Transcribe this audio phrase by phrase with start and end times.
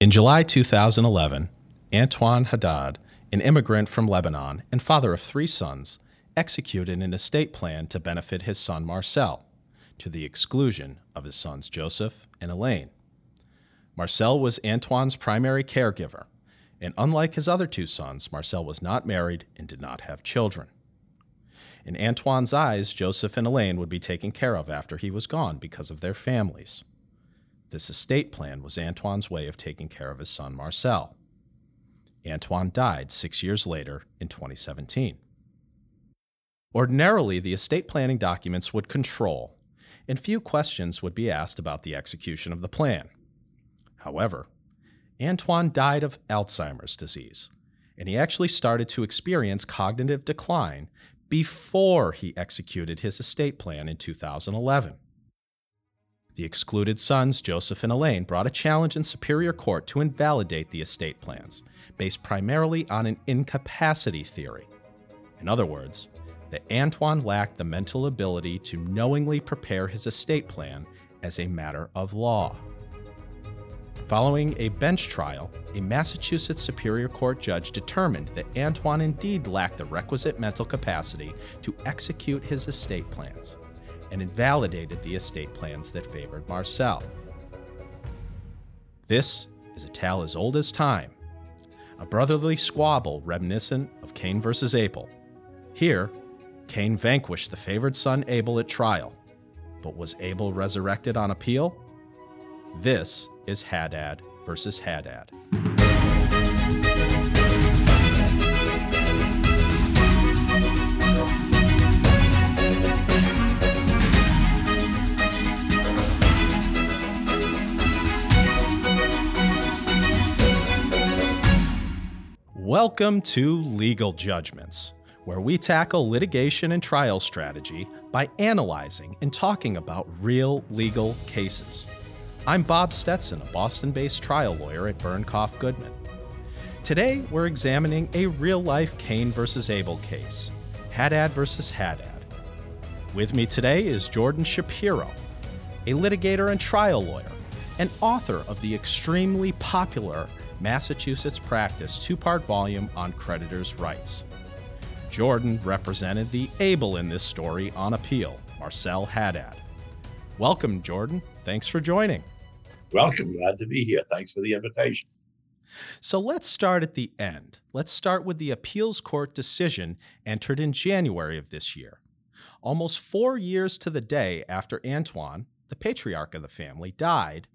[0.00, 1.50] In July 2011,
[1.92, 2.98] Antoine Haddad,
[3.32, 5.98] an immigrant from Lebanon and father of three sons,
[6.34, 9.44] executed an estate plan to benefit his son Marcel,
[9.98, 12.88] to the exclusion of his sons Joseph and Elaine.
[13.94, 16.24] Marcel was Antoine's primary caregiver,
[16.80, 20.68] and unlike his other two sons, Marcel was not married and did not have children.
[21.84, 25.58] In Antoine's eyes, Joseph and Elaine would be taken care of after he was gone
[25.58, 26.84] because of their families.
[27.70, 31.16] This estate plan was Antoine's way of taking care of his son Marcel.
[32.28, 35.18] Antoine died six years later in 2017.
[36.74, 39.56] Ordinarily, the estate planning documents would control,
[40.08, 43.08] and few questions would be asked about the execution of the plan.
[43.98, 44.48] However,
[45.22, 47.50] Antoine died of Alzheimer's disease,
[47.96, 50.88] and he actually started to experience cognitive decline
[51.28, 54.94] before he executed his estate plan in 2011.
[56.40, 60.80] The excluded sons, Joseph and Elaine, brought a challenge in Superior Court to invalidate the
[60.80, 61.62] estate plans,
[61.98, 64.66] based primarily on an incapacity theory.
[65.42, 66.08] In other words,
[66.48, 70.86] that Antoine lacked the mental ability to knowingly prepare his estate plan
[71.22, 72.56] as a matter of law.
[74.08, 79.84] Following a bench trial, a Massachusetts Superior Court judge determined that Antoine indeed lacked the
[79.84, 83.58] requisite mental capacity to execute his estate plans
[84.10, 87.02] and invalidated the estate plans that favored Marcel.
[89.06, 91.10] This is a tale as old as time,
[91.98, 95.08] a brotherly squabble reminiscent of Cain versus Abel.
[95.74, 96.10] Here,
[96.66, 99.14] Cain vanquished the favored son Abel at trial,
[99.82, 101.76] but was Abel resurrected on appeal?
[102.80, 105.30] This is Haddad versus Haddad.
[122.70, 124.92] Welcome to Legal Judgments,
[125.24, 131.86] where we tackle litigation and trial strategy by analyzing and talking about real legal cases.
[132.46, 135.92] I'm Bob Stetson, a Boston based trial lawyer at Bernkopf Goodman.
[136.84, 140.52] Today, we're examining a real life Cain versus Abel case,
[140.90, 142.24] Haddad versus Haddad.
[143.14, 145.10] With me today is Jordan Shapiro,
[145.88, 147.32] a litigator and trial lawyer,
[147.80, 150.28] and author of the extremely popular
[150.60, 154.24] Massachusetts Practice two part volume on creditors' rights.
[155.10, 159.56] Jordan represented the Abel in this story on appeal, Marcel Haddad.
[160.38, 161.22] Welcome, Jordan.
[161.44, 162.22] Thanks for joining.
[162.92, 163.36] Welcome.
[163.36, 164.02] Glad to be here.
[164.10, 165.08] Thanks for the invitation.
[166.00, 167.60] So let's start at the end.
[167.72, 172.00] Let's start with the appeals court decision entered in January of this year.
[172.62, 177.46] Almost four years to the day after Antoine, the patriarch of the family, died,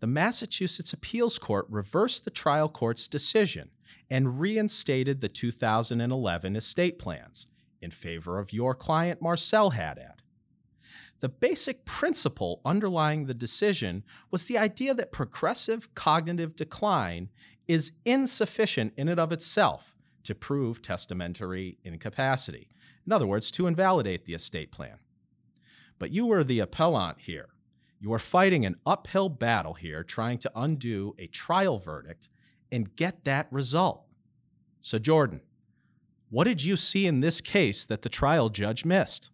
[0.00, 3.70] the Massachusetts Appeals Court reversed the trial court's decision
[4.10, 7.46] and reinstated the 2011 estate plans
[7.80, 10.22] in favor of your client Marcel Haddad.
[11.20, 17.30] The basic principle underlying the decision was the idea that progressive cognitive decline
[17.66, 22.68] is insufficient in and of itself to prove testamentary incapacity.
[23.04, 24.98] In other words, to invalidate the estate plan.
[25.98, 27.48] But you were the appellant here,
[28.00, 32.28] you are fighting an uphill battle here trying to undo a trial verdict
[32.70, 34.02] and get that result.
[34.80, 35.40] So, Jordan,
[36.30, 39.30] what did you see in this case that the trial judge missed?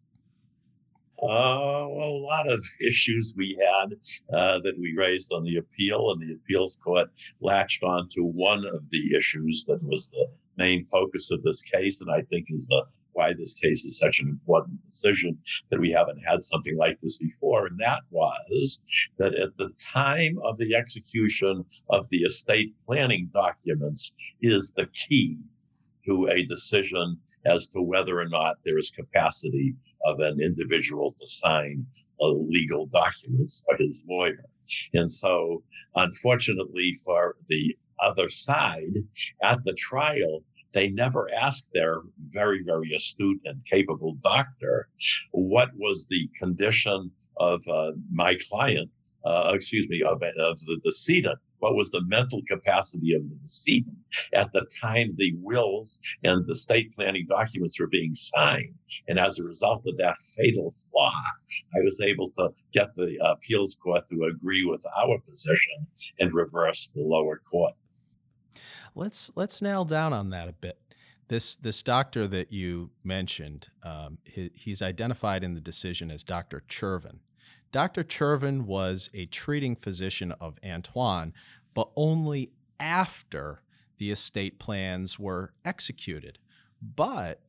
[1.22, 3.94] Uh, well, a lot of issues we had
[4.36, 7.08] uh, that we raised on the appeal, and the appeals court
[7.40, 10.26] latched on to one of the issues that was the
[10.56, 12.84] main focus of this case, and I think is the
[13.24, 15.38] why this case is such an important decision
[15.70, 17.66] that we haven't had something like this before.
[17.66, 18.82] And that was
[19.18, 25.38] that at the time of the execution of the estate planning documents is the key
[26.06, 29.74] to a decision as to whether or not there is capacity
[30.04, 31.86] of an individual to sign
[32.20, 34.44] legal documents for his lawyer.
[34.94, 35.62] And so,
[35.94, 38.94] unfortunately, for the other side
[39.42, 40.42] at the trial,
[40.74, 44.88] they never asked their very, very astute and capable doctor
[45.30, 48.90] what was the condition of uh, my client,
[49.24, 51.38] uh, excuse me, of, of the decedent.
[51.60, 53.96] What was the mental capacity of the decedent
[54.34, 58.74] at the time the wills and the estate planning documents were being signed?
[59.08, 61.14] And as a result of that fatal flaw,
[61.74, 65.86] I was able to get the appeals court to agree with our position
[66.18, 67.74] and reverse the lower court.
[68.94, 70.78] Let's let's nail down on that a bit.
[71.28, 76.62] This this doctor that you mentioned, um, he, he's identified in the decision as Dr.
[76.68, 77.20] Chervin.
[77.72, 78.04] Dr.
[78.04, 81.32] Chervin was a treating physician of Antoine,
[81.74, 83.62] but only after
[83.98, 86.38] the estate plans were executed.
[86.80, 87.40] But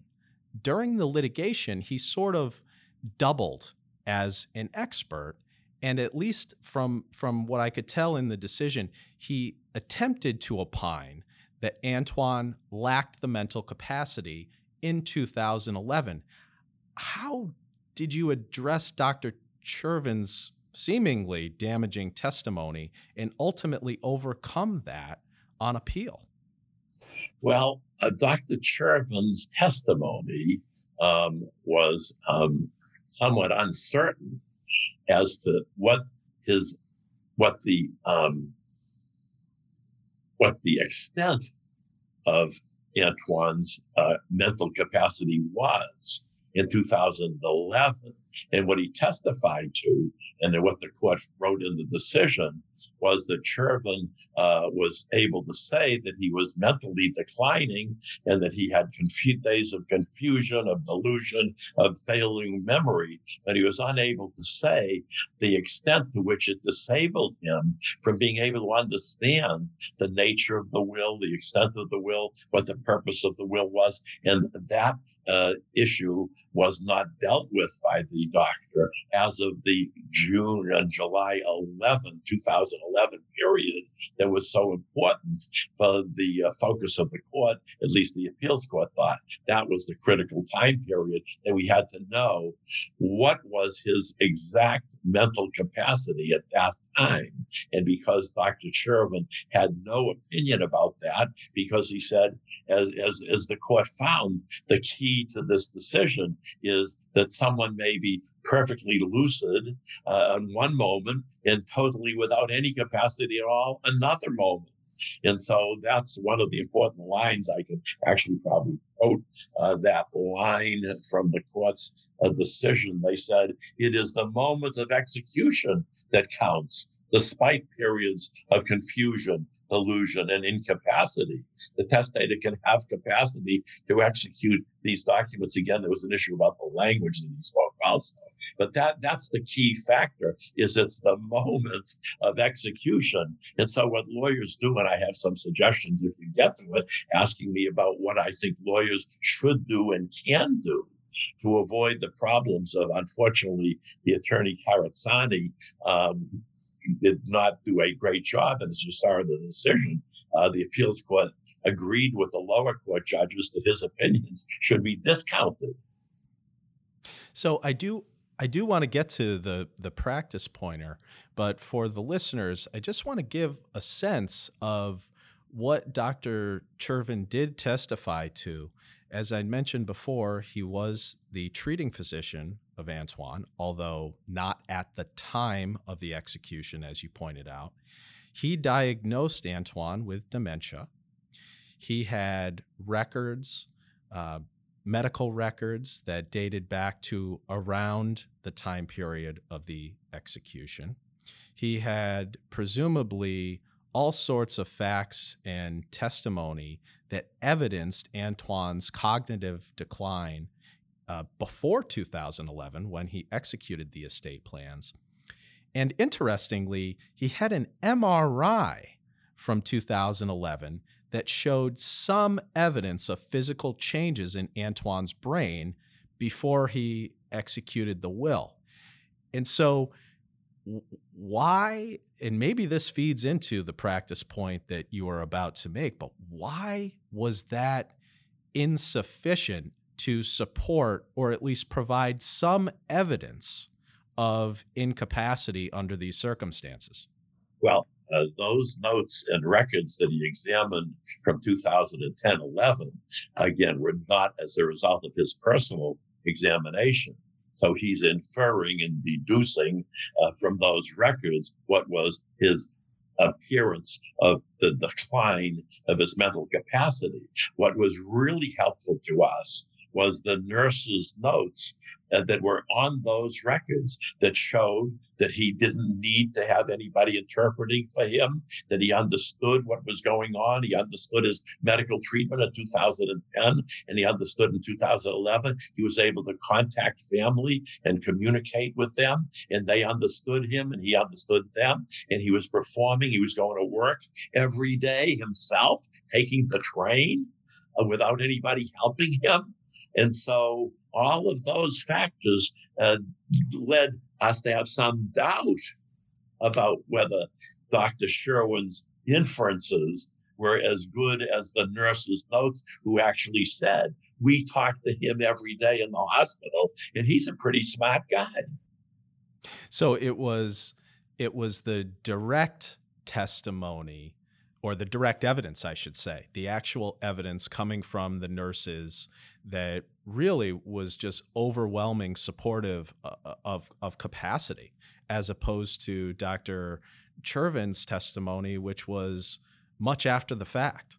[0.60, 2.64] during the litigation, he sort of
[3.18, 3.74] doubled
[4.08, 5.36] as an expert.
[5.82, 10.60] And at least from, from what I could tell in the decision, he attempted to
[10.60, 11.24] opine
[11.66, 14.48] that Antoine lacked the mental capacity
[14.84, 16.22] in 2011.
[16.94, 17.50] How
[17.96, 19.34] did you address Dr.
[19.64, 25.22] Chervin's seemingly damaging testimony and ultimately overcome that
[25.60, 26.28] on appeal?
[27.42, 28.58] Well, uh, Dr.
[28.62, 30.62] Chervin's testimony
[31.02, 32.70] um, was um,
[33.08, 34.40] somewhat uncertain
[35.10, 36.02] as to what
[36.44, 36.78] his
[37.38, 38.54] what the um,
[40.38, 41.46] what the extent
[42.26, 42.54] of
[42.98, 46.24] Antoine's uh, mental capacity was
[46.54, 48.14] in 2011.
[48.52, 50.12] And what he testified to
[50.42, 52.62] and what the court wrote in the decision
[53.00, 57.96] was that Chervin uh, was able to say that he was mentally declining
[58.26, 63.64] and that he had confu- days of confusion, of delusion, of failing memory, but he
[63.64, 65.04] was unable to say
[65.40, 70.70] the extent to which it disabled him from being able to understand the nature of
[70.72, 74.04] the will, the extent of the will, what the purpose of the will was.
[74.26, 74.96] And that
[75.28, 78.65] uh, issue was not dealt with by the doctor
[79.14, 81.42] as of the June and July
[81.80, 83.84] 11, 2011 period
[84.20, 85.38] that was so important
[85.78, 89.86] for the uh, focus of the court, at least the appeals court thought that was
[89.86, 92.52] the critical time period that we had to know
[92.98, 97.46] what was his exact mental capacity at that time.
[97.74, 98.70] And because Dr.
[98.72, 102.38] Chervin had no opinion about that, because he said,
[102.70, 107.98] as, as, as the court found, the key to this decision is that someone may
[107.98, 109.76] be perfectly lucid
[110.08, 114.70] uh, in one moment and totally without any capacity at all another moment.
[115.26, 119.22] And so that's one of the important lines I could actually probably quote
[119.60, 121.94] uh, that line from the court's
[122.24, 123.02] uh, decision.
[123.06, 130.30] They said, it is the moment of execution that counts, despite periods of confusion, delusion,
[130.30, 131.44] and incapacity.
[131.78, 135.58] The testator can have capacity to execute these documents.
[135.58, 138.16] Again, there was an issue about the language that he spoke also.
[138.58, 141.90] But that that's the key factor is it's the moment
[142.22, 143.38] of execution.
[143.58, 146.86] And so what lawyers do, and I have some suggestions if we get to it,
[147.14, 150.84] asking me about what I think lawyers should do and can do
[151.42, 155.52] to avoid the problems of, unfortunately, the attorney Carazzani
[155.86, 156.28] um,
[157.02, 158.58] did not do a great job.
[158.62, 160.02] And as you saw in the decision,
[160.36, 161.32] uh, the appeals court
[161.66, 165.76] agreed with the lower court judges that his opinions should be discounted.
[167.36, 168.06] So I do
[168.40, 171.00] I do want to get to the the practice pointer,
[171.36, 175.10] but for the listeners, I just want to give a sense of
[175.52, 176.64] what Dr.
[176.80, 178.72] Chervin did testify to.
[179.12, 185.06] As I mentioned before, he was the treating physician of Antoine, although not at the
[185.16, 187.74] time of the execution, as you pointed out.
[188.32, 190.88] He diagnosed Antoine with dementia.
[191.78, 193.68] He had records,
[194.12, 194.40] uh,
[194.86, 200.96] medical records that dated back to around the time period of the execution.
[201.54, 203.62] He had presumably
[203.94, 210.50] all sorts of facts and testimony that evidenced Antoine's cognitive decline
[211.08, 214.94] uh, before 2011 when he executed the estate plans.
[215.74, 218.86] And interestingly, he had an MRI
[219.36, 220.82] from 2011
[221.16, 225.76] that showed some evidence of physical changes in Antoine's brain
[226.18, 228.56] before he executed the will.
[229.34, 229.92] And so,
[231.14, 236.00] why, and maybe this feeds into the practice point that you are about to make,
[236.00, 237.92] but why was that
[238.54, 243.70] insufficient to support or at least provide some evidence
[244.18, 247.08] of incapacity under these circumstances?
[247.62, 250.94] Well, uh, those notes and records that he examined
[251.24, 252.92] from 2010 11,
[253.38, 257.16] again, were not as a result of his personal examination.
[257.52, 259.86] So he's inferring and deducing
[260.22, 262.70] uh, from those records what was his
[263.20, 267.22] appearance of the decline of his mental capacity.
[267.56, 271.76] What was really helpful to us was the nurse's notes
[272.14, 277.18] uh, that were on those records that showed that he didn't need to have anybody
[277.18, 280.64] interpreting for him, that he understood what was going on.
[280.64, 285.58] He understood his medical treatment in 2010, and he understood in 2011.
[285.76, 290.84] He was able to contact family and communicate with them, and they understood him, and
[290.84, 291.88] he understood them.
[292.10, 294.02] And he was performing, he was going to work
[294.34, 297.26] every day himself, taking the train
[297.80, 299.54] uh, without anybody helping him.
[299.98, 302.98] And so all of those factors uh,
[303.54, 305.46] led us to have some doubt
[306.42, 307.26] about whether
[307.72, 308.08] Dr.
[308.08, 314.96] Chervin's inferences were as good as the nurse's notes, who actually said, We talk to
[315.00, 318.28] him every day in the hospital, and he's a pretty smart guy.
[319.70, 320.74] So it was
[321.18, 324.15] it was the direct testimony
[324.66, 329.08] or the direct evidence, I should say, the actual evidence coming from the nurses
[329.48, 334.74] that really was just overwhelming supportive uh, uh, of, of capacity,
[335.08, 336.82] as opposed to Dr.
[337.22, 339.38] Chervin's testimony, which was
[339.78, 340.98] much after the fact.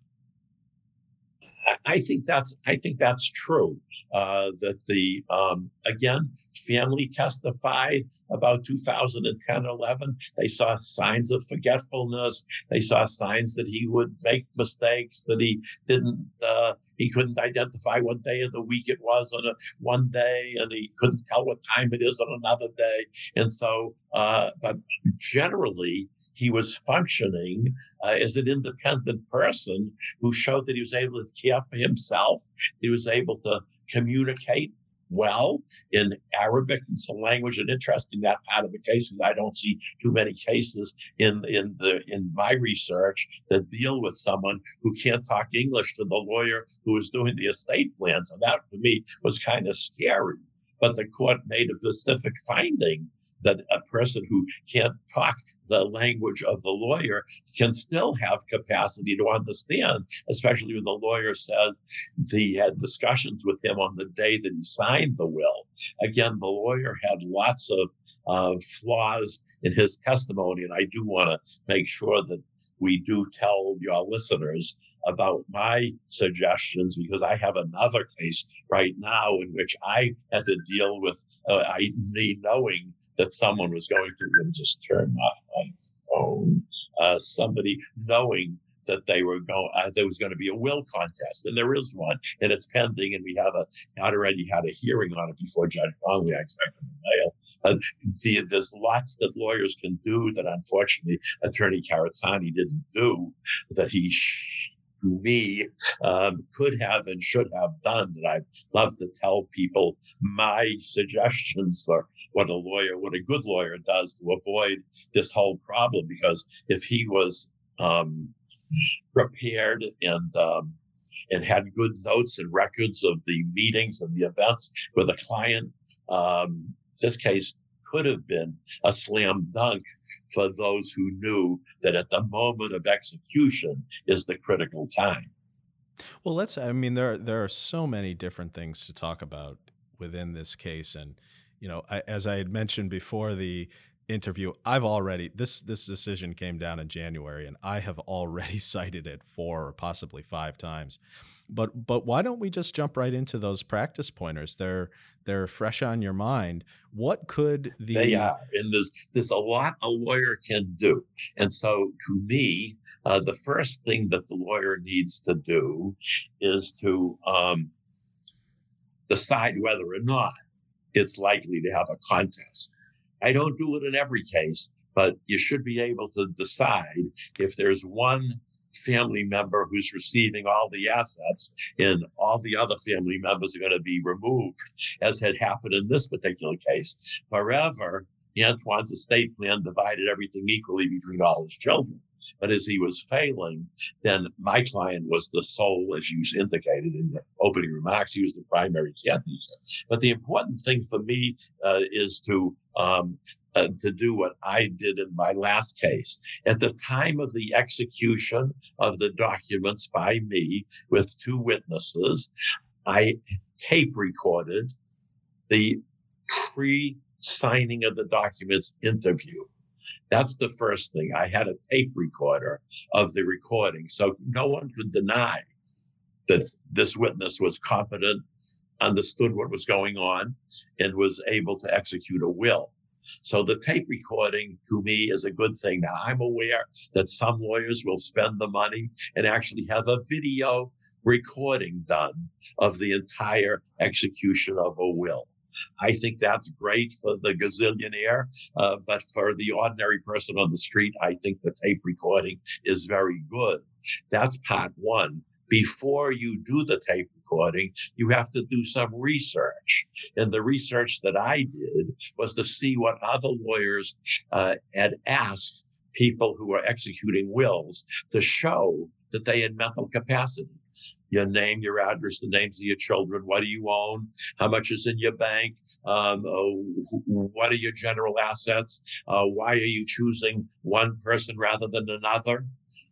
[1.86, 3.78] I think that's I think that's true.
[4.12, 6.30] Uh, that the um, again
[6.66, 13.86] family testified about 2010 11 they saw signs of forgetfulness they saw signs that he
[13.86, 18.88] would make mistakes that he didn't uh, he couldn't identify what day of the week
[18.88, 22.28] it was on a one day and he couldn't tell what time it is on
[22.42, 23.06] another day.
[23.36, 24.76] And so uh, but
[25.18, 27.74] generally he was functioning
[28.04, 32.42] uh, as an independent person who showed that he was able to care for himself
[32.80, 33.60] he was able to
[33.90, 34.72] communicate
[35.10, 36.82] well in Arabic.
[36.90, 40.12] It's a language and interesting that part of the case because I don't see too
[40.12, 45.48] many cases in in the in my research that deal with someone who can't talk
[45.54, 48.24] English to the lawyer who is doing the estate plan.
[48.24, 50.36] So that to me was kind of scary.
[50.80, 53.08] But the court made a specific finding
[53.42, 55.36] that a person who can't talk
[55.68, 57.24] the language of the lawyer
[57.56, 61.76] can still have capacity to understand, especially when the lawyer says
[62.30, 65.66] he had discussions with him on the day that he signed the will.
[66.02, 67.88] Again, the lawyer had lots of
[68.26, 72.42] uh, flaws in his testimony, and I do want to make sure that
[72.78, 79.36] we do tell your listeners about my suggestions because I have another case right now
[79.40, 84.10] in which I had to deal with uh, I me knowing that someone was going
[84.18, 85.70] to just turn off my
[86.10, 86.62] phone.
[87.00, 90.82] Uh, somebody knowing that they were going, uh, there was going to be a will
[90.94, 93.66] contest, and there is one, and it's pending, and we have a
[94.00, 96.34] had already had a hearing on it before Judge Conley.
[96.34, 97.34] I expect in the mail.
[97.64, 97.76] Uh,
[98.22, 103.32] the, there's lots that lawyers can do that, unfortunately, Attorney Carazzani didn't do.
[103.72, 104.10] That he.
[104.10, 104.70] Sh-
[105.02, 105.68] me
[106.02, 108.12] um, could have and should have done.
[108.16, 113.46] And I'd love to tell people my suggestions for what a lawyer, what a good
[113.46, 114.82] lawyer does to avoid
[115.14, 116.04] this whole problem.
[116.06, 117.48] Because if he was
[117.80, 118.28] um,
[119.14, 120.74] prepared and um,
[121.30, 125.72] and had good notes and records of the meetings and the events with a client,
[126.10, 126.68] um,
[127.00, 127.54] this case
[127.90, 129.82] could have been a slam dunk
[130.34, 135.30] for those who knew that at the moment of execution is the critical time.
[136.22, 136.58] Well, let's.
[136.58, 139.56] I mean, there there are so many different things to talk about
[139.98, 141.14] within this case, and
[141.60, 143.68] you know, I, as I had mentioned before the
[144.08, 149.06] interview, I've already this this decision came down in January, and I have already cited
[149.06, 150.98] it four or possibly five times.
[151.48, 154.56] But but why don't we just jump right into those practice pointers?
[154.56, 154.90] They're
[155.24, 156.64] they're fresh on your mind.
[156.92, 161.02] What could the they are, and there's there's a lot a lawyer can do,
[161.36, 162.76] and so to me.
[163.04, 165.94] Uh, the first thing that the lawyer needs to do
[166.40, 167.70] is to um,
[169.08, 170.32] decide whether or not
[170.96, 172.74] it's likely to have a contest.
[173.22, 177.04] I don't do it in every case, but you should be able to decide
[177.38, 178.40] if there's one
[178.84, 183.72] family member who's receiving all the assets and all the other family members are going
[183.72, 184.58] to be removed,
[185.00, 186.96] as had happened in this particular case.
[187.30, 188.06] Forever,
[188.38, 192.00] Antoine's estate plan divided everything equally between all his children.
[192.40, 193.66] But as he was failing,
[194.02, 198.34] then my client was the sole, as you indicated in the opening remarks, he was
[198.34, 198.92] the primary.
[199.88, 203.18] But the important thing for me uh, is to um,
[203.56, 206.18] uh, to do what I did in my last case.
[206.44, 212.30] At the time of the execution of the documents by me with two witnesses,
[212.84, 213.14] I
[213.58, 214.72] tape recorded
[215.48, 215.80] the
[216.28, 219.42] pre signing of the documents interview.
[220.10, 221.12] That's the first thing.
[221.16, 222.60] I had a tape recorder
[222.92, 223.88] of the recording.
[223.88, 225.42] So no one could deny
[226.28, 228.22] that this witness was competent
[228.80, 230.34] understood what was going on
[230.78, 232.70] and was able to execute a will.
[233.22, 235.80] So the tape recording to me is a good thing.
[235.80, 240.72] Now I'm aware that some lawyers will spend the money and actually have a video
[241.04, 245.28] recording done of the entire execution of a will.
[245.80, 250.58] I think that's great for the gazillionaire, uh, but for the ordinary person on the
[250.58, 253.60] street, I think the tape recording is very good.
[254.10, 255.22] That's part one.
[255.48, 259.86] Before you do the tape recording, you have to do some research.
[260.16, 263.96] And the research that I did was to see what other lawyers
[264.32, 270.50] uh, had asked people who were executing wills to show that they had mental capacity
[271.10, 273.22] your name, your address, the names of your children.
[273.24, 274.08] What do you own?
[274.38, 275.56] How much is in your bank?
[275.84, 278.82] Um, uh, what are your general assets?
[279.06, 282.46] Uh, why are you choosing one person rather than another?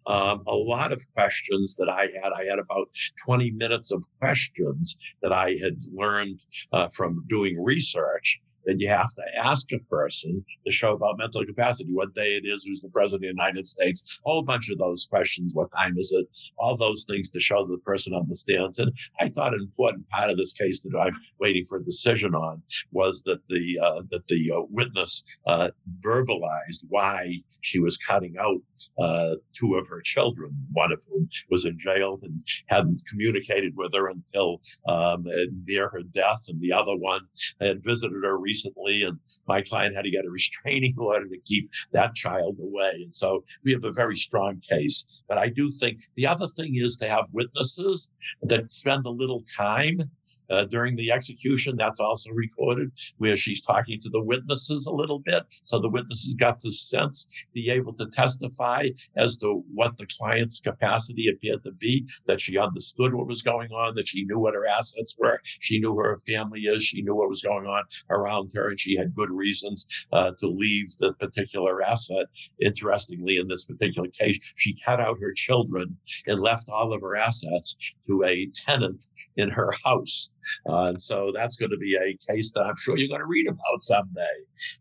[0.06, 2.33] Um, a lot of questions that I had.
[2.33, 2.88] I had about
[3.25, 6.40] 20 minutes of questions that I had learned
[6.73, 11.44] uh, from doing research then you have to ask a person to show about mental
[11.44, 14.71] capacity, what day it is, who's the president of the United States, a whole bunch
[14.71, 16.26] of those questions, what time is it,
[16.59, 18.78] all those things to show the person understands.
[18.78, 22.35] And I thought an important part of this case that I'm waiting for a decision
[22.35, 25.68] on was that the uh, that the uh, witness uh,
[26.04, 28.61] verbalized why she was cutting out
[29.02, 33.94] uh, two of her children, one of whom was in jail and hadn't communicated with
[33.94, 35.25] her until um,
[35.66, 37.23] near her death, and the other one
[37.61, 41.71] had visited her recently, and my client had to get a restraining order to keep
[41.93, 42.93] that child away.
[42.95, 45.07] And so we have a very strong case.
[45.29, 48.11] But I do think the other thing is to have witnesses
[48.43, 50.11] that spend a little time
[50.51, 51.77] uh, during the execution.
[51.77, 55.45] That's also recorded where she's talking to the witnesses a little bit.
[55.65, 60.61] So the witnesses got the sense, be able to testify as to what the client's
[60.61, 64.55] capacity appeared to be, that she understood what was going on, that she knew what
[64.55, 67.85] her assets were, she knew who her family is, she knew what was going on
[68.11, 72.27] around her, and she had good reasons uh, to leave the particular asset.
[72.61, 75.97] Interestingly, in this particular case, she cut out her children
[76.27, 77.77] and left all of her assets
[78.09, 79.05] to a tenant
[79.37, 80.31] in her house.
[80.69, 83.27] Uh, and so that's going to be a case that I'm sure you're going to
[83.27, 84.37] read about someday.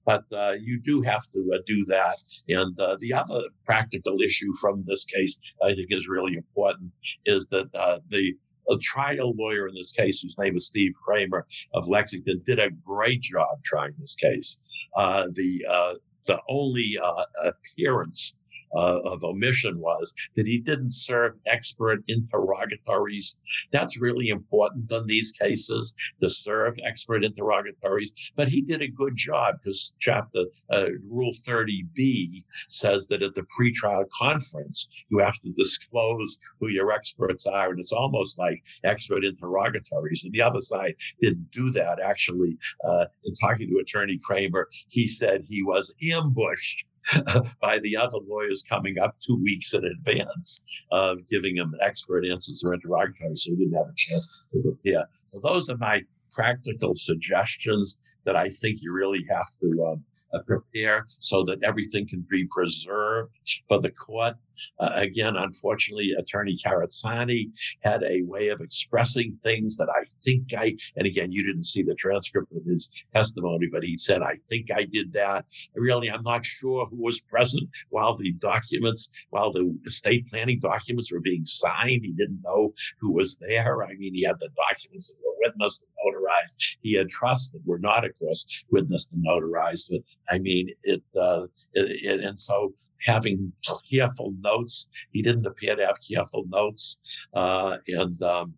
[0.05, 2.17] But uh, you do have to uh, do that.
[2.49, 6.91] And uh, the other practical issue from this case, I think, is really important
[7.25, 8.33] is that uh, the
[8.69, 12.69] a trial lawyer in this case, whose name is Steve Kramer of Lexington, did a
[12.85, 14.57] great job trying this case.
[14.95, 16.97] The the only
[17.43, 18.33] appearance
[18.75, 23.37] uh, of omission was that he didn't serve expert interrogatories.
[23.71, 28.11] That's really important in these cases to serve expert interrogatories.
[28.35, 33.45] But he did a good job because chapter uh, rule 30b says that at the
[33.59, 39.23] pretrial conference you have to disclose who your experts are, and it's almost like expert
[39.23, 40.23] interrogatories.
[40.25, 41.99] And the other side didn't do that.
[41.99, 46.85] Actually, uh, in talking to Attorney Kramer, he said he was ambushed
[47.61, 50.61] by the other lawyers coming up two weeks in advance,
[50.91, 55.05] uh, giving him expert answers or interrogatories, so he didn't have a chance to prepare.
[55.29, 60.39] So those are my practical suggestions that I think you really have to um, uh,
[60.45, 63.31] prepare so that everything can be preserved
[63.67, 64.35] for the court.
[64.79, 70.75] Uh, again, unfortunately, Attorney Carazzani had a way of expressing things that I think I,
[70.95, 74.69] and again, you didn't see the transcript of his testimony, but he said, I think
[74.71, 75.45] I did that.
[75.75, 81.11] Really, I'm not sure who was present while the documents, while the estate planning documents
[81.11, 82.01] were being signed.
[82.03, 83.83] He didn't know who was there.
[83.83, 86.77] I mean, he had the documents that were witnessed and notarized.
[86.81, 89.89] He had trusts that were not, of course, witnessed and notarized.
[89.91, 92.73] But I mean, it, uh, it, it and so
[93.05, 93.51] having
[93.89, 94.87] careful notes.
[95.11, 96.97] He didn't appear to have careful notes.
[97.33, 98.53] Uh, and um,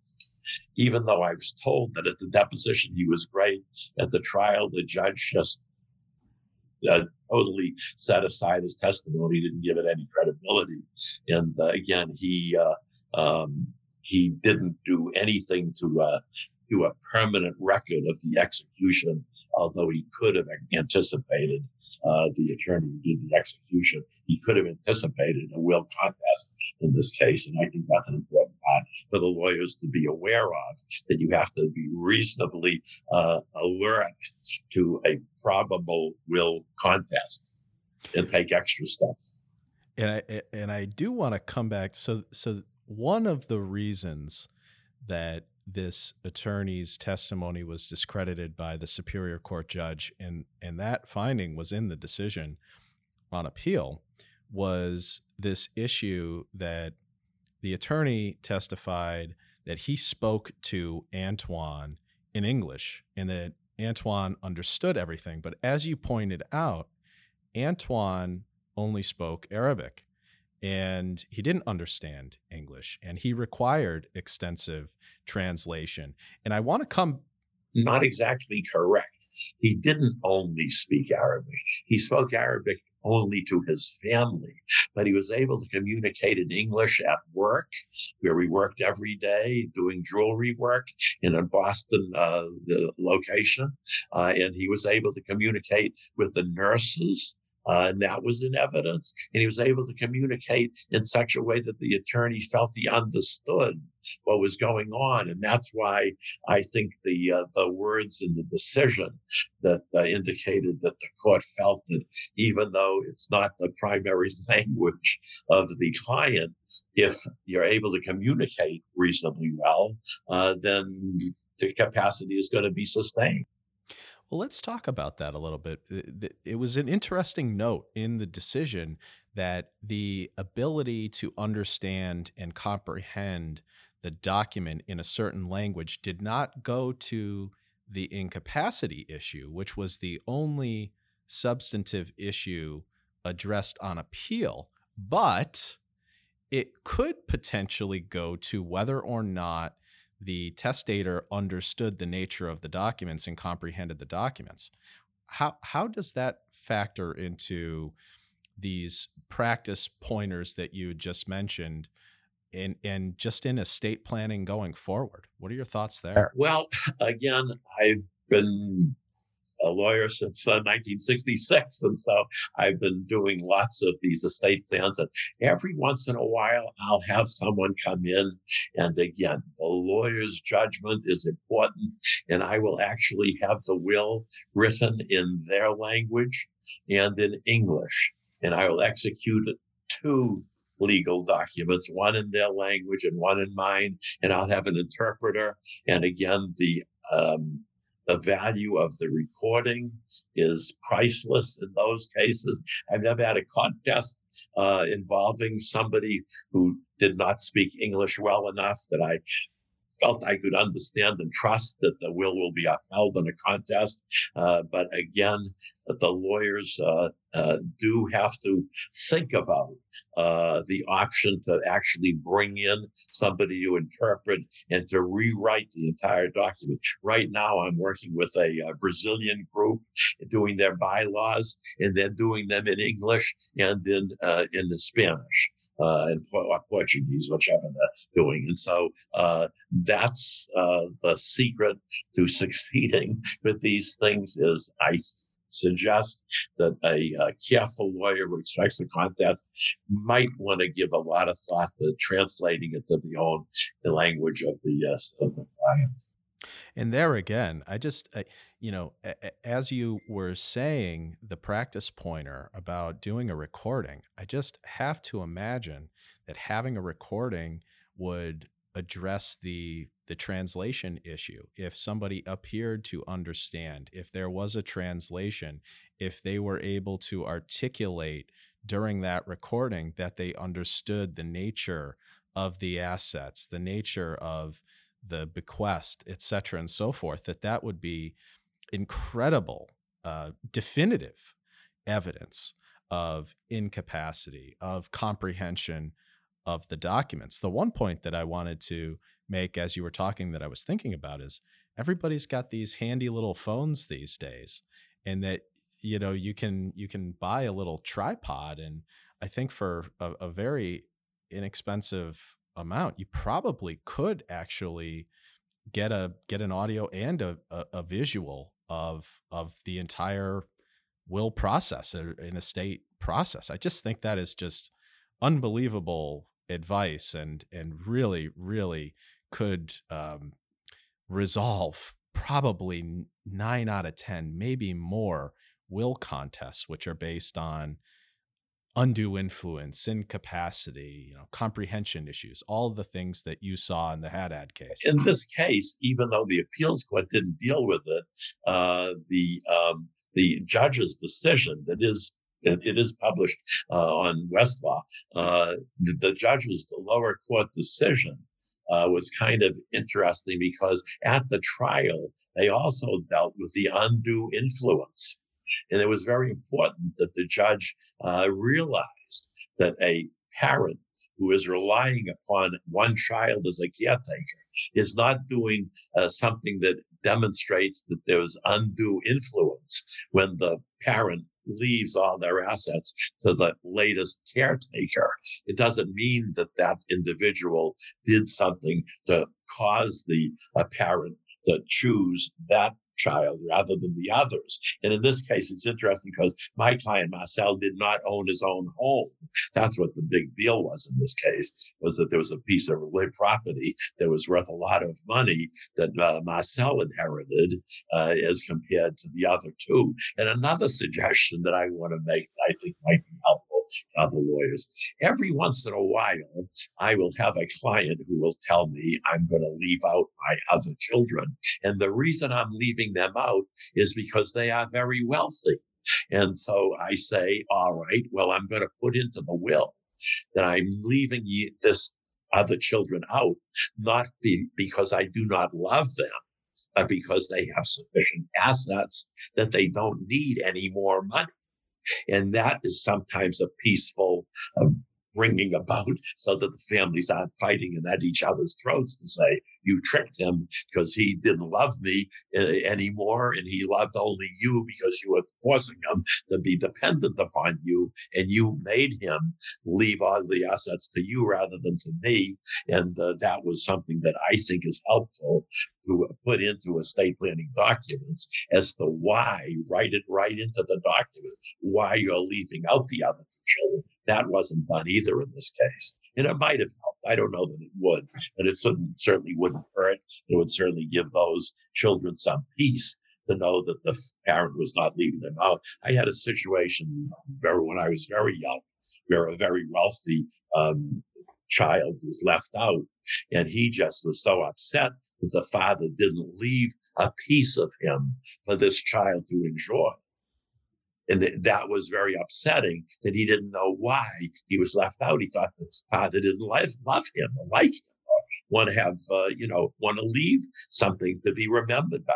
[0.76, 3.64] even though I was told that at the deposition he was great,
[4.00, 5.62] at the trial, the judge just
[6.90, 10.84] uh, totally set aside his testimony, didn't give it any credibility.
[11.28, 13.68] And uh, again, he uh, um,
[14.02, 16.20] he didn't do anything to
[16.70, 19.24] do a permanent record of the execution,
[19.54, 20.48] although he could have
[20.78, 21.64] anticipated
[22.06, 24.04] uh, the attorney who did the execution.
[24.26, 26.52] He could have anticipated a will contest
[26.82, 27.48] in this case.
[27.48, 30.78] And I think that's an important part for the lawyers to be aware of
[31.10, 34.14] that you have to be reasonably uh, alert
[34.74, 37.50] to a probable will contest
[38.16, 39.36] and take extra steps.
[39.98, 41.96] And I and I do want to come back.
[41.96, 44.50] So so one of the reasons
[45.08, 51.56] that this attorney's testimony was discredited by the superior court judge and and that finding
[51.56, 52.58] was in the decision
[53.32, 54.04] on appeal
[54.52, 56.94] was this issue that
[57.62, 61.98] the attorney testified that he spoke to Antoine
[62.34, 65.42] in English and that Antoine understood everything.
[65.42, 66.88] But as you pointed out,
[67.58, 68.44] Antoine
[68.78, 70.05] only spoke Arabic
[70.66, 74.90] and he didn't understand English and he required extensive
[75.28, 76.16] translation.
[76.44, 77.20] And I want to come.
[77.76, 79.12] Not exactly correct.
[79.60, 81.54] He didn't only speak Arabic,
[81.86, 84.54] he spoke Arabic only to his family,
[84.96, 87.68] but he was able to communicate in English at work,
[88.22, 90.88] where he worked every day doing jewelry work
[91.22, 92.46] in a Boston uh,
[92.98, 93.72] location,
[94.14, 97.36] uh, and he was able to communicate with the nurses
[97.68, 99.14] uh, and that was in evidence.
[99.34, 102.88] And he was able to communicate in such a way that the attorney felt he
[102.90, 103.82] understood
[104.24, 105.30] what was going on.
[105.30, 106.12] And that's why
[106.48, 109.10] I think the uh, the words in the decision
[109.62, 112.04] that uh, indicated that the court felt that
[112.38, 116.54] even though it's not the primary language of the client,
[116.96, 119.96] if you're able to communicate reasonably well,
[120.30, 121.18] uh, then
[121.60, 123.46] the capacity is going to be sustained.
[124.30, 125.82] Well, let's talk about that a little bit.
[126.44, 128.98] It was an interesting note in the decision
[129.36, 133.62] that the ability to understand and comprehend
[134.02, 137.52] the document in a certain language did not go to
[137.90, 140.92] the incapacity issue, which was the only
[141.28, 142.82] substantive issue
[143.24, 145.78] addressed on appeal, but
[146.50, 149.76] it could potentially go to whether or not
[150.20, 154.72] the testator understood the nature of the documents and comprehended the documents.
[155.28, 157.94] How how does that factor into
[158.58, 161.90] these practice pointers that you just mentioned
[162.54, 165.26] and and just in estate planning going forward?
[165.38, 166.32] What are your thoughts there?
[166.36, 166.68] Well,
[167.00, 168.96] again, I've been
[169.66, 171.84] a lawyer since uh, 1966.
[171.84, 172.24] And so
[172.58, 175.00] I've been doing lots of these estate plans.
[175.00, 175.10] And
[175.42, 178.32] every once in a while, I'll have someone come in.
[178.76, 181.90] And again, the lawyer's judgment is important.
[182.30, 186.48] And I will actually have the will written in their language
[186.90, 188.12] and in English.
[188.44, 189.48] And I will execute
[189.90, 190.44] two
[190.80, 195.58] legal documents, one in their language and one in mine, and I'll have an interpreter.
[195.88, 197.64] And again, the um,
[198.08, 199.92] the value of the recording
[200.36, 202.62] is priceless in those cases.
[202.92, 204.20] I've never had a contest
[204.58, 209.20] uh, involving somebody who did not speak English well enough that I
[210.02, 214.04] felt I could understand and trust that the will will be upheld in a contest.
[214.36, 215.40] Uh, but again,
[215.88, 218.64] the lawyers uh, uh, do have to
[219.10, 219.74] think about
[220.18, 224.40] uh, the option to actually bring in somebody to interpret
[224.72, 226.80] and to rewrite the entire document.
[227.04, 229.82] Right now, I'm working with a, a Brazilian group
[230.30, 235.52] doing their bylaws, and then doing them in English and in uh, in the Spanish
[235.80, 236.26] uh, and
[236.70, 238.46] Portuguese, whichever they're doing.
[238.48, 239.48] And so uh,
[239.84, 241.78] that's the secret
[242.16, 245.00] to succeeding with these things is I
[245.48, 246.24] suggest
[246.58, 249.46] that a, a, careful lawyer who expects a contest
[249.90, 253.46] might want to give a lot of thought to translating it to the own
[253.84, 256.02] the language of the uh, of the client.
[256.76, 258.26] And there again, I just, I,
[258.60, 258.94] you know,
[259.44, 265.24] as you were saying the practice pointer about doing a recording, I just have to
[265.24, 265.90] imagine
[266.28, 267.62] that having a recording
[267.98, 274.62] would address the the translation issue if somebody appeared to understand if there was a
[274.62, 275.62] translation
[276.00, 278.32] if they were able to articulate
[278.66, 281.98] during that recording that they understood the nature
[282.36, 284.62] of the assets the nature of
[285.08, 288.14] the bequest et cetera and so forth that that would be
[288.72, 289.70] incredible
[290.04, 291.34] uh, definitive
[291.88, 292.54] evidence
[292.92, 295.92] of incapacity of comprehension
[296.46, 297.40] of the documents.
[297.40, 300.64] The one point that I wanted to make as you were talking that I was
[300.64, 301.42] thinking about is
[301.78, 304.62] everybody's got these handy little phones these days
[305.06, 305.42] and that
[305.82, 308.84] you know you can you can buy a little tripod and
[309.22, 310.86] I think for a, a very
[311.32, 315.08] inexpensive amount you probably could actually
[315.72, 320.44] get a get an audio and a, a, a visual of of the entire
[321.08, 323.50] will process in a state process.
[323.50, 324.72] I just think that is just
[325.22, 328.96] unbelievable advice and and really really
[329.32, 330.34] could um,
[331.10, 335.34] resolve probably nine out of ten, maybe more
[335.70, 337.78] will contests, which are based on
[338.76, 344.10] undue influence, incapacity, you know, comprehension issues, all the things that you saw in the
[344.10, 344.82] Haddad case.
[344.84, 348.04] In this case, even though the appeals court didn't deal with it,
[348.46, 352.14] uh, the um, the judge's decision that is
[352.46, 353.38] it, it is published
[353.72, 354.82] uh, on Westlaw.
[355.16, 358.18] Uh, the, the judge's the lower court decision
[358.70, 364.30] uh, was kind of interesting because at the trial, they also dealt with the undue
[364.34, 365.20] influence.
[365.72, 369.30] And it was very important that the judge uh, realized
[369.60, 370.08] that a
[370.40, 370.80] parent
[371.18, 374.42] who is relying upon one child as a caretaker
[374.74, 381.96] is not doing uh, something that demonstrates that there's undue influence when the parent leaves
[381.96, 382.94] all their assets
[383.26, 385.12] to the latest caretaker.
[385.46, 389.28] It doesn't mean that that individual did something to
[389.58, 390.32] cause the
[390.72, 394.60] parent to choose that child rather than the others.
[394.84, 398.70] And in this case, it's interesting because my client Marcel did not own his own
[398.78, 399.10] home.
[399.54, 402.70] That's what the big deal was in this case, was that there was a piece
[402.70, 407.62] of real property that was worth a lot of money that uh, Marcel inherited
[407.94, 409.94] uh, as compared to the other two.
[410.18, 413.55] And another suggestion that I want to make that I think might be helpful
[413.98, 414.70] other lawyers.
[415.02, 416.16] Every once in a while,
[416.80, 420.38] I will have a client who will tell me I'm going to leave out my
[420.52, 421.38] other children.
[421.64, 423.44] And the reason I'm leaving them out
[423.76, 425.58] is because they are very wealthy.
[426.12, 429.76] And so I say, all right, well, I'm going to put into the will
[430.34, 431.26] that I'm leaving
[431.62, 431.94] this
[432.34, 433.36] other children out,
[433.78, 436.10] not be, because I do not love them,
[436.76, 441.32] but because they have sufficient assets that they don't need any more money.
[442.10, 444.26] And that is sometimes a peaceful
[444.60, 444.84] um,
[445.16, 449.42] bringing about so that the families aren't fighting and at each other's throats to say,
[449.66, 454.66] you tricked him because he didn't love me uh, anymore and he loved only you
[454.68, 459.34] because you were forcing him to be dependent upon you and you made him
[459.66, 462.38] leave all the assets to you rather than to me.
[462.68, 465.46] And uh, that was something that I think is helpful
[465.88, 471.38] to put into estate planning documents as to why, write it right into the document,
[471.60, 473.84] why you're leaving out the other children.
[474.08, 475.96] That wasn't done either in this case.
[476.18, 477.00] And it might have helped.
[477.08, 480.00] I don't know that it would, but it certainly wouldn't hurt.
[480.28, 482.98] It would certainly give those children some peace
[483.30, 485.60] to know that the parent was not leaving them out.
[485.84, 488.62] I had a situation very, when I was very young
[489.08, 490.26] where a very wealthy
[490.56, 491.04] um,
[491.50, 492.84] child was left out
[493.32, 498.16] and he just was so upset that the father didn't leave a piece of him
[498.46, 499.92] for this child to enjoy.
[501.08, 504.08] And that was very upsetting that he didn't know why
[504.48, 505.22] he was left out.
[505.22, 508.98] He thought the father didn't love, love him or like him or want to have,
[509.12, 512.14] uh, you know, want to leave something to be remembered by.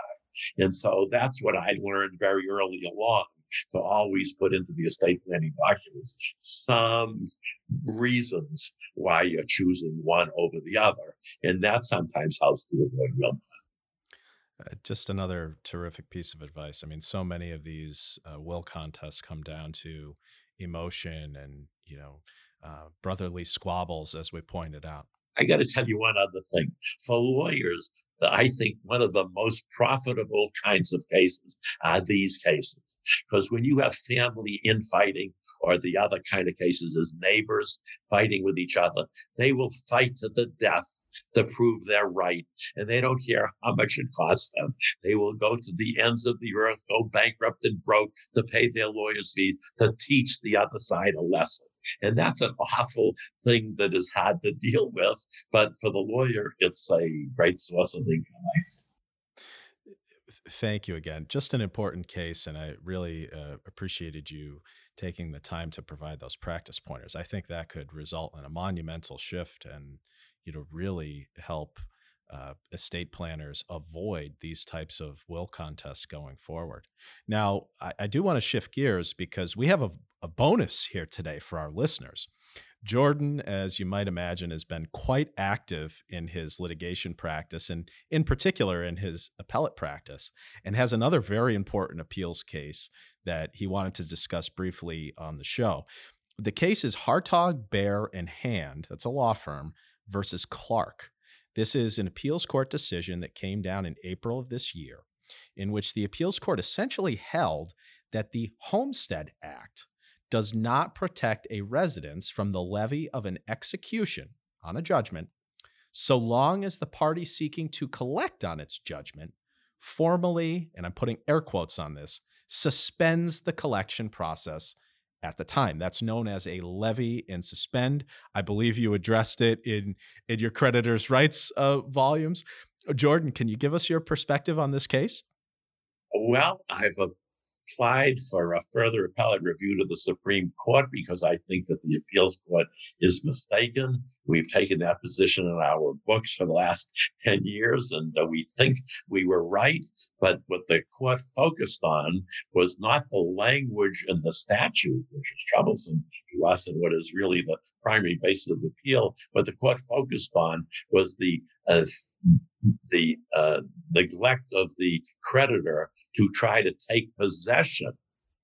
[0.58, 3.26] And so that's what I learned very early along
[3.72, 7.28] to always put into the estate planning documents some
[7.86, 11.16] reasons why you're choosing one over the other.
[11.44, 13.40] And that sometimes helps to avoid real
[14.60, 16.84] uh, just another terrific piece of advice.
[16.84, 20.16] I mean, so many of these uh, will contests come down to
[20.58, 22.22] emotion and, you know,
[22.64, 25.08] uh, brotherly squabbles, as we pointed out.
[25.38, 26.72] I got to tell you one other thing.
[27.06, 27.92] For lawyers,
[28.22, 32.82] I think one of the most profitable kinds of cases are these cases.
[33.30, 37.80] Because when you have family infighting or the other kind of cases as neighbors
[38.10, 39.06] fighting with each other,
[39.38, 40.86] they will fight to the death
[41.34, 42.46] to prove their right.
[42.76, 44.76] And they don't care how much it costs them.
[45.04, 48.70] They will go to the ends of the earth, go bankrupt and broke to pay
[48.70, 51.69] their lawyer's fees to teach the other side a lesson.
[52.02, 55.26] And that's an awful thing that is hard to deal with.
[55.52, 58.36] But for the lawyer, it's a great source of income.
[60.48, 61.26] Thank you again.
[61.28, 64.62] Just an important case, and I really uh, appreciated you
[64.96, 67.16] taking the time to provide those practice pointers.
[67.16, 70.00] I think that could result in a monumental shift and
[70.46, 71.80] you know really help
[72.32, 76.88] uh, estate planners avoid these types of will contests going forward.
[77.28, 79.90] Now, I, I do want to shift gears because we have a,
[80.22, 82.28] a bonus here today for our listeners.
[82.84, 88.24] Jordan, as you might imagine, has been quite active in his litigation practice and, in
[88.24, 90.32] particular, in his appellate practice,
[90.64, 92.90] and has another very important appeals case
[93.26, 95.86] that he wanted to discuss briefly on the show.
[96.38, 99.74] The case is Hartog, Baer, and Hand, that's a law firm,
[100.08, 101.12] versus Clark.
[101.56, 105.00] This is an appeals court decision that came down in April of this year,
[105.58, 107.74] in which the appeals court essentially held
[108.14, 109.86] that the Homestead Act
[110.30, 114.30] does not protect a residence from the levy of an execution
[114.64, 115.30] on a judgment
[115.92, 119.34] so long as the party seeking to collect on its judgment
[119.80, 124.76] formally, and I'm putting air quotes on this, suspends the collection process
[125.24, 125.80] at the time.
[125.80, 128.06] That's known as a levy and suspend.
[128.34, 129.96] I believe you addressed it in
[130.28, 132.44] in your creditors' rights uh, volumes.
[132.96, 135.24] Jordan, can you give us your perspective on this case?
[136.14, 137.08] Well, I've uh,
[137.74, 141.98] applied for a further appellate review to the Supreme Court because I think that the
[141.98, 142.68] appeals court
[143.02, 144.04] is mistaken.
[144.26, 146.92] We've taken that position in our books for the last
[147.24, 148.78] 10 years, and uh, we think
[149.10, 149.84] we were right.
[150.22, 155.46] But what the court focused on was not the language in the statute, which is
[155.52, 156.04] troublesome
[156.34, 159.16] to us and what is really the primary basis of the appeal.
[159.32, 161.86] What the court focused on was the uh,
[162.90, 163.62] the uh,
[163.94, 167.92] neglect of the creditor to try to take possession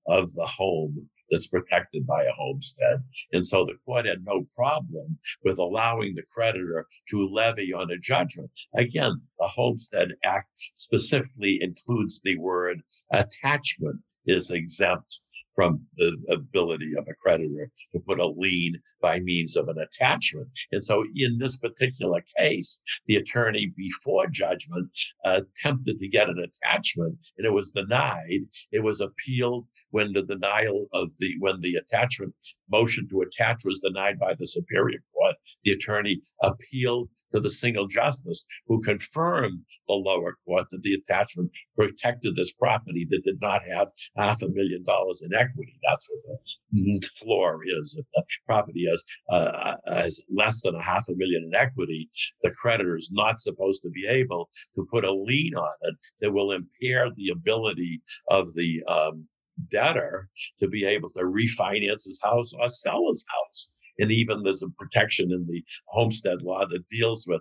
[0.06, 3.02] of the home that's protected by a homestead.
[3.32, 7.98] And so the court had no problem with allowing the creditor to levy on a
[7.98, 8.50] judgment.
[8.74, 15.20] Again, the Homestead Act specifically includes the word attachment is exempt
[15.54, 18.74] from the ability of a creditor to put a lien
[19.06, 20.48] by means of an attachment.
[20.72, 24.90] And so in this particular case, the attorney before judgment
[25.24, 28.42] uh, attempted to get an attachment and it was denied.
[28.72, 32.34] It was appealed when the denial of the, when the attachment
[32.68, 35.36] motion to attach was denied by the Superior Court.
[35.64, 41.50] The attorney appealed to the single justice who confirmed the lower court that the attachment
[41.76, 45.74] protected this property that did not have half a million dollars in equity.
[45.88, 46.38] That's what
[46.72, 47.96] the floor is.
[47.98, 48.95] If the property has,
[49.30, 52.08] uh, has less than a half a million in equity,
[52.42, 56.32] the creditor is not supposed to be able to put a lien on it that
[56.32, 59.26] will impair the ability of the um,
[59.70, 60.28] debtor
[60.60, 63.70] to be able to refinance his house or sell his house.
[63.98, 67.40] And even there's a protection in the homestead law that deals with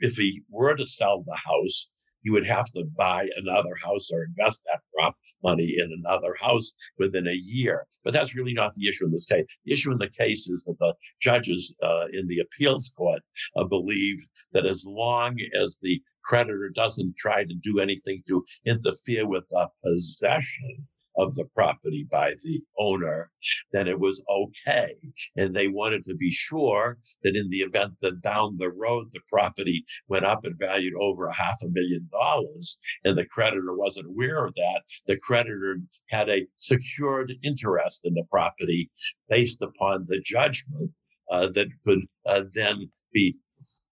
[0.00, 1.88] if he were to sell the house,
[2.26, 6.74] he would have to buy another house or invest that prop money in another house
[6.98, 7.86] within a year.
[8.02, 9.46] But that's really not the issue in this case.
[9.64, 13.22] The issue in the case is that the judges uh, in the appeals court
[13.56, 14.18] uh, believe
[14.52, 19.68] that as long as the creditor doesn't try to do anything to interfere with the
[19.84, 23.30] possession of the property by the owner,
[23.72, 24.94] then it was okay.
[25.36, 29.20] And they wanted to be sure that in the event that down the road the
[29.30, 34.06] property went up and valued over a half a million dollars and the creditor wasn't
[34.06, 35.78] aware of that, the creditor
[36.10, 38.90] had a secured interest in the property
[39.28, 40.92] based upon the judgment
[41.30, 43.36] uh, that could uh, then be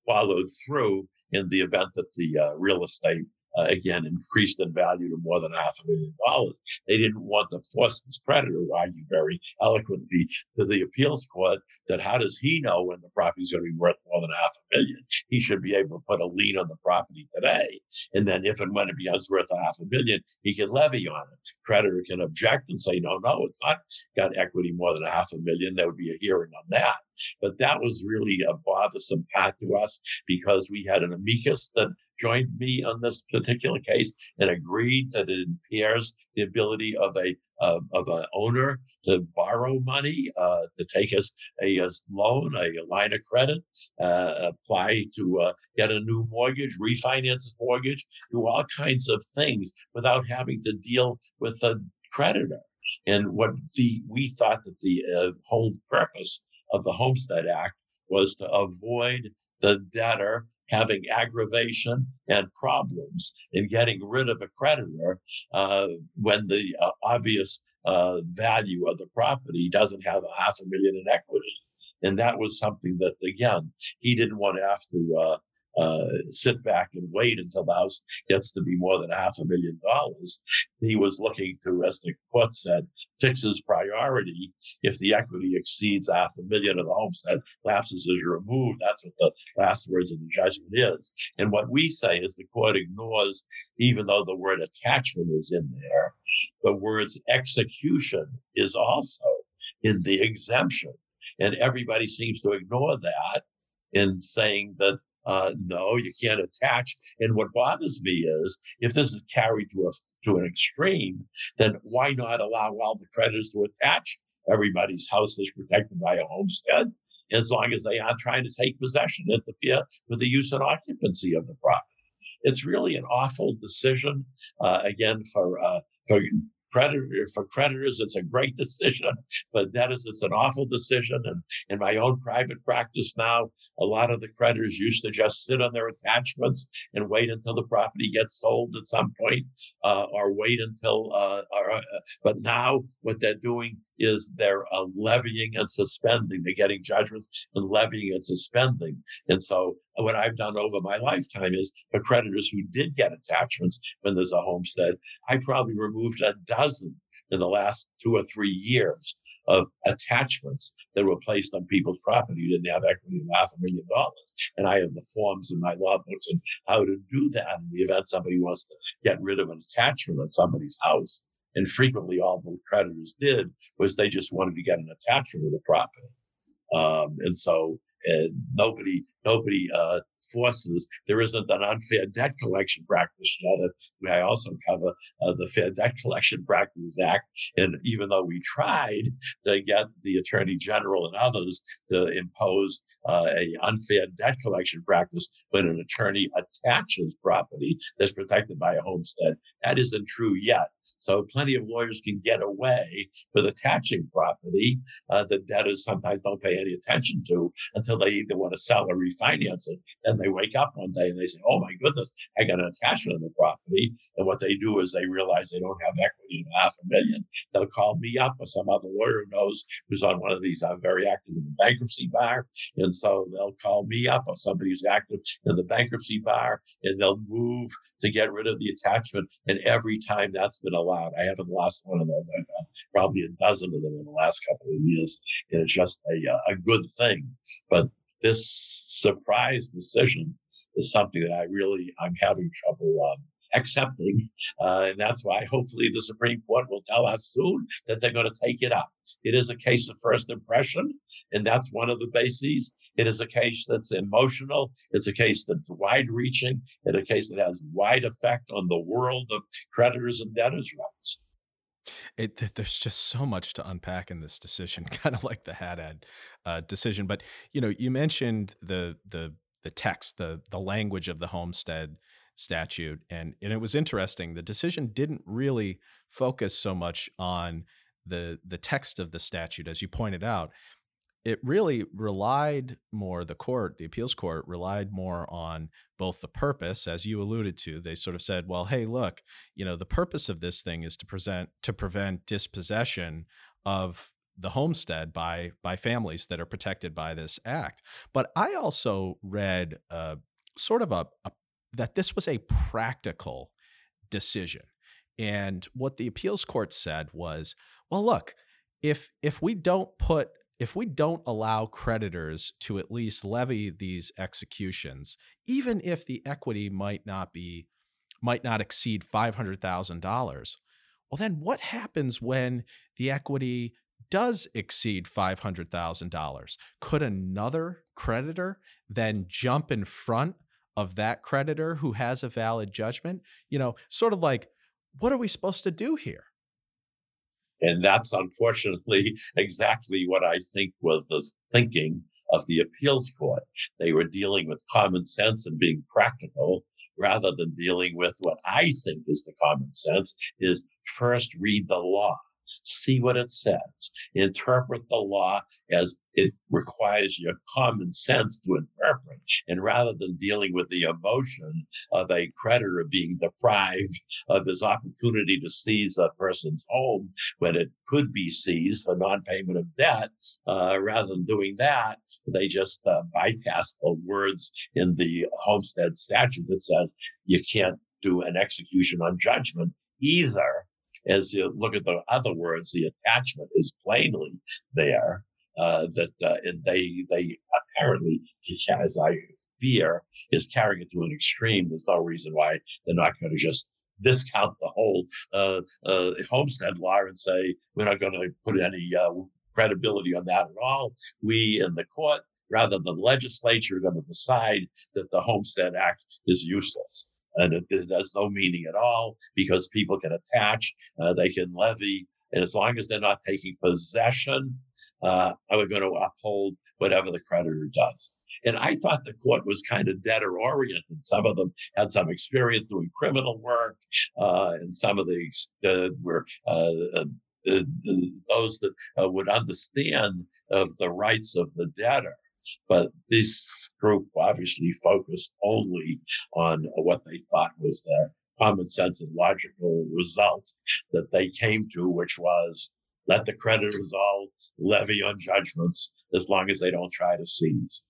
[0.06, 3.24] followed through in the event that the uh, real estate
[3.58, 6.58] uh, again, increased in value to more than half a million dollars.
[6.88, 11.60] They didn't want to force this creditor, who argued very eloquently to the appeals court,
[11.88, 14.30] that how does he know when the property is going to be worth more than
[14.40, 14.98] half a million?
[15.28, 17.80] He should be able to put a lien on the property today.
[18.14, 21.06] And then if and when it becomes worth a half a million, he can levy
[21.08, 21.50] on it.
[21.64, 23.78] Creditor can object and say, no, no, it's not
[24.16, 25.74] got equity more than a half a million.
[25.74, 26.96] There would be a hearing on that.
[27.40, 31.94] But that was really a bothersome part to us because we had an amicus that
[32.18, 37.36] joined me on this particular case and agreed that it impairs the ability of a
[37.60, 41.22] uh, of an owner to borrow money, uh, to take a,
[41.62, 43.62] a, loan, a, a, line of credit,
[44.00, 49.24] uh, apply to uh, get a new mortgage, refinance his mortgage, do all kinds of
[49.34, 51.76] things without having to deal with a
[52.12, 52.60] creditor.
[53.06, 57.74] And what the we thought that the uh, whole purpose of the Homestead Act
[58.08, 60.46] was to avoid the debtor
[60.78, 61.96] having aggravation
[62.28, 65.12] and problems in getting rid of a creditor
[65.52, 65.88] uh,
[66.26, 70.94] when the uh, obvious uh, value of the property doesn't have a half a million
[70.96, 71.54] in equity.
[72.02, 75.00] And that was something that, again, he didn't want to have to
[75.78, 79.44] uh, sit back and wait until the house gets to be more than half a
[79.44, 80.40] million dollars.
[80.80, 82.86] He was looking to, as the court said,
[83.20, 84.52] fix his priority.
[84.82, 88.80] If the equity exceeds half a million of the homestead, lapses is removed.
[88.80, 91.14] That's what the last words of the judgment is.
[91.38, 93.44] And what we say is the court ignores,
[93.78, 96.14] even though the word attachment is in there,
[96.62, 99.24] the words execution is also
[99.82, 100.92] in the exemption.
[101.38, 103.42] And everybody seems to ignore that
[103.92, 106.96] in saying that uh, no, you can't attach.
[107.20, 109.92] And what bothers me is if this is carried to a
[110.24, 111.24] to an extreme,
[111.58, 114.18] then why not allow all the creditors to attach
[114.50, 116.92] everybody's house is protected by a homestead,
[117.32, 121.34] as long as they aren't trying to take possession, interfere with the use and occupancy
[121.34, 121.88] of the property.
[122.42, 124.26] It's really an awful decision,
[124.60, 126.20] uh, again, for uh, for
[126.74, 129.12] creditor for creditors, it's a great decision.
[129.52, 131.22] But debtors, it's an awful decision.
[131.24, 135.44] And in my own private practice now, a lot of the creditors used to just
[135.44, 139.46] sit on their attachments and wait until the property gets sold at some point,
[139.84, 141.12] uh, or wait until.
[141.14, 141.80] Uh, or, uh,
[142.24, 146.42] but now what they're doing is they're uh, levying and suspending.
[146.42, 149.02] They're getting judgments and levying and suspending.
[149.28, 153.80] And so what I've done over my lifetime is for creditors who did get attachments
[154.02, 154.94] when there's a homestead,
[155.28, 156.94] I probably removed a dozen
[157.30, 162.42] in the last two or three years of attachments that were placed on people's property
[162.42, 164.34] who didn't have equity of half a million dollars.
[164.56, 167.68] And I have the forms in my law books and how to do that in
[167.70, 171.20] the event somebody wants to get rid of an attachment on somebody's house.
[171.56, 175.50] And frequently all the creditors did was they just wanted to get an attachment to
[175.50, 176.08] the property.
[176.74, 180.00] Um, and so and nobody nobody uh,
[180.32, 180.88] forces.
[181.06, 183.70] There isn't an unfair debt collection practice yet.
[184.10, 187.24] I also cover uh, the Fair Debt Collection Practices Act,
[187.56, 189.04] and even though we tried
[189.46, 195.44] to get the Attorney General and others to impose uh, a unfair debt collection practice
[195.50, 200.68] when an attorney attaches property that's protected by a homestead, that isn't true yet.
[200.98, 206.42] So plenty of lawyers can get away with attaching property uh, that debtors sometimes don't
[206.42, 209.78] pay any attention to until they either want to sell or refinance it.
[210.04, 212.66] Then they wake up one day and they say, "Oh my goodness, I got an
[212.66, 216.44] attachment on the property." And what they do is they realize they don't have equity
[216.46, 217.24] in half a million.
[217.52, 220.62] They'll call me up or some other lawyer who knows who's on one of these.
[220.62, 222.46] I'm very active in the bankruptcy bar,
[222.76, 227.00] and so they'll call me up or somebody who's active in the bankruptcy bar, and
[227.00, 227.70] they'll move
[228.04, 229.28] to get rid of the attachment.
[229.46, 232.30] And every time that's been allowed, I haven't lost one of those.
[232.38, 235.18] I've probably a dozen of them in the last couple of years.
[235.50, 237.28] And it's just a, uh, a good thing.
[237.70, 237.88] But
[238.24, 238.42] this
[238.88, 240.34] surprise decision
[240.76, 243.22] is something that I really, I'm having trouble um,
[243.54, 244.28] accepting.
[244.60, 248.30] Uh, and that's why hopefully the Supreme Court will tell us soon that they're going
[248.32, 248.88] to take it up.
[249.22, 250.92] It is a case of first impression,
[251.32, 252.72] and that's one of the bases.
[252.96, 254.72] It is a case that's emotional.
[254.92, 256.62] It's a case that's wide reaching.
[256.84, 261.18] It's a case that has wide effect on the world of creditors and debtors' rights.
[262.16, 266.06] It, there's just so much to unpack in this decision, kind of like the Haddad
[266.46, 267.06] uh, decision.
[267.06, 267.22] But
[267.52, 271.96] you know, you mentioned the the the text, the the language of the homestead
[272.36, 274.34] statute, and and it was interesting.
[274.34, 275.78] The decision didn't really
[276.08, 277.64] focus so much on
[278.06, 280.50] the the text of the statute, as you pointed out
[281.24, 286.86] it really relied more the court the appeals court relied more on both the purpose
[286.86, 289.22] as you alluded to they sort of said well hey look
[289.54, 293.24] you know the purpose of this thing is to present to prevent dispossession
[293.64, 297.82] of the homestead by by families that are protected by this act.
[298.12, 300.16] But i also read uh,
[300.56, 301.32] sort of a, a
[301.72, 303.50] that this was a practical
[304.10, 304.62] decision.
[305.18, 307.54] And what the appeals court said was
[307.90, 308.34] well look
[308.82, 314.12] if if we don't put if we don't allow creditors to at least levy these
[314.18, 317.66] executions, even if the equity might not be
[318.22, 320.56] might not exceed $500,000,
[321.10, 322.64] well then what happens when
[322.96, 323.74] the equity
[324.10, 326.56] does exceed $500,000?
[326.80, 330.36] Could another creditor then jump in front
[330.76, 333.22] of that creditor who has a valid judgment?
[333.50, 334.48] You know, sort of like
[334.98, 336.24] what are we supposed to do here?
[337.64, 342.02] And that's unfortunately exactly what I think was the thinking
[342.32, 343.42] of the appeals court.
[343.80, 346.64] They were dealing with common sense and being practical
[346.98, 351.76] rather than dealing with what I think is the common sense is first read the
[351.76, 352.16] law
[352.46, 353.58] see what it says,
[354.14, 355.40] interpret the law
[355.70, 359.20] as it requires your common sense to interpret.
[359.48, 365.40] And rather than dealing with the emotion of a creditor being deprived of his opportunity
[365.40, 370.10] to seize a person's home when it could be seized for non-payment of debt,
[370.46, 376.46] uh, rather than doing that, they just uh, bypass the words in the homestead statute
[376.48, 380.66] that says you can't do an execution on judgment either
[381.06, 384.40] as you look at the other words, the attachment is plainly
[384.74, 385.24] there.
[385.56, 387.38] Uh, that uh, and they they
[387.76, 388.20] apparently,
[388.80, 389.14] as I
[389.60, 390.02] fear,
[390.32, 391.68] is carrying it to an extreme.
[391.68, 393.68] There's no reason why they're not going to just
[394.02, 398.90] discount the whole uh, uh, homestead law and say we're not going to put any
[399.00, 399.12] uh,
[399.54, 400.94] credibility on that at all.
[401.22, 405.74] We in the court, rather than the legislature, are going to decide that the Homestead
[405.76, 407.06] Act is useless
[407.36, 411.52] and it, it, has no meaning at all because people can attach, uh, they can
[411.54, 414.58] levy, and as long as they're not taking possession,
[415.02, 418.12] uh, we're going to uphold whatever the creditor does.
[418.44, 420.98] And I thought the court was kind of debtor oriented.
[421.02, 423.76] Some of them had some experience doing criminal work,
[424.20, 425.30] uh, and some of the
[425.64, 427.04] uh, were uh, uh,
[427.48, 427.60] uh,
[428.28, 432.14] those that would understand of the rights of the debtor.
[432.68, 436.00] But this group obviously focused only
[436.32, 440.48] on what they thought was their common sense and logical result
[440.92, 442.70] that they came to, which was
[443.06, 444.28] let the creditors all
[444.58, 447.82] levy on judgments as long as they don't try to seize.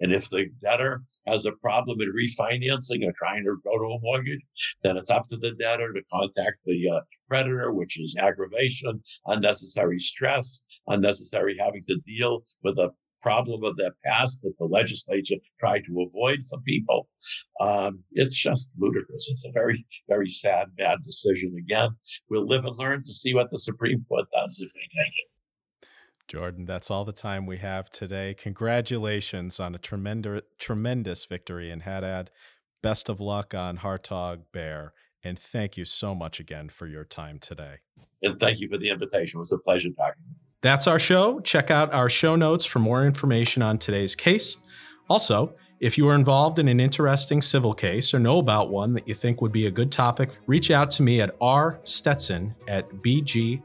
[0.00, 4.00] And if the debtor has a problem in refinancing or trying to go to a
[4.00, 4.40] mortgage,
[4.82, 10.00] then it's up to the debtor to contact the uh, creditor, which is aggravation, unnecessary
[10.00, 12.90] stress, unnecessary having to deal with a
[13.22, 17.08] problem of the past that the legislature tried to avoid for people.
[17.60, 19.28] Um, it's just ludicrous.
[19.30, 21.54] It's a very, very sad, bad decision.
[21.58, 21.90] Again,
[22.28, 25.88] we'll live and learn to see what the Supreme Court does if they take it.
[26.28, 28.34] Jordan, that's all the time we have today.
[28.34, 32.30] Congratulations on a tremendous, tremendous victory in Haddad.
[32.82, 34.92] Best of luck on Hartog Baer.
[35.22, 37.76] And thank you so much again for your time today.
[38.22, 39.38] And thank you for the invitation.
[39.38, 40.22] It was a pleasure talking.
[40.62, 41.40] That's our show.
[41.40, 44.56] Check out our show notes for more information on today's case.
[45.08, 49.08] Also, if you are involved in an interesting civil case or know about one that
[49.08, 53.62] you think would be a good topic, reach out to me at rstetson at bg-llp.com.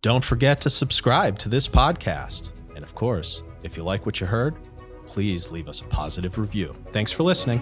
[0.00, 2.54] Don't forget to subscribe to this podcast.
[2.74, 4.56] And of course, if you like what you heard,
[5.06, 6.74] please leave us a positive review.
[6.90, 7.60] Thanks for listening.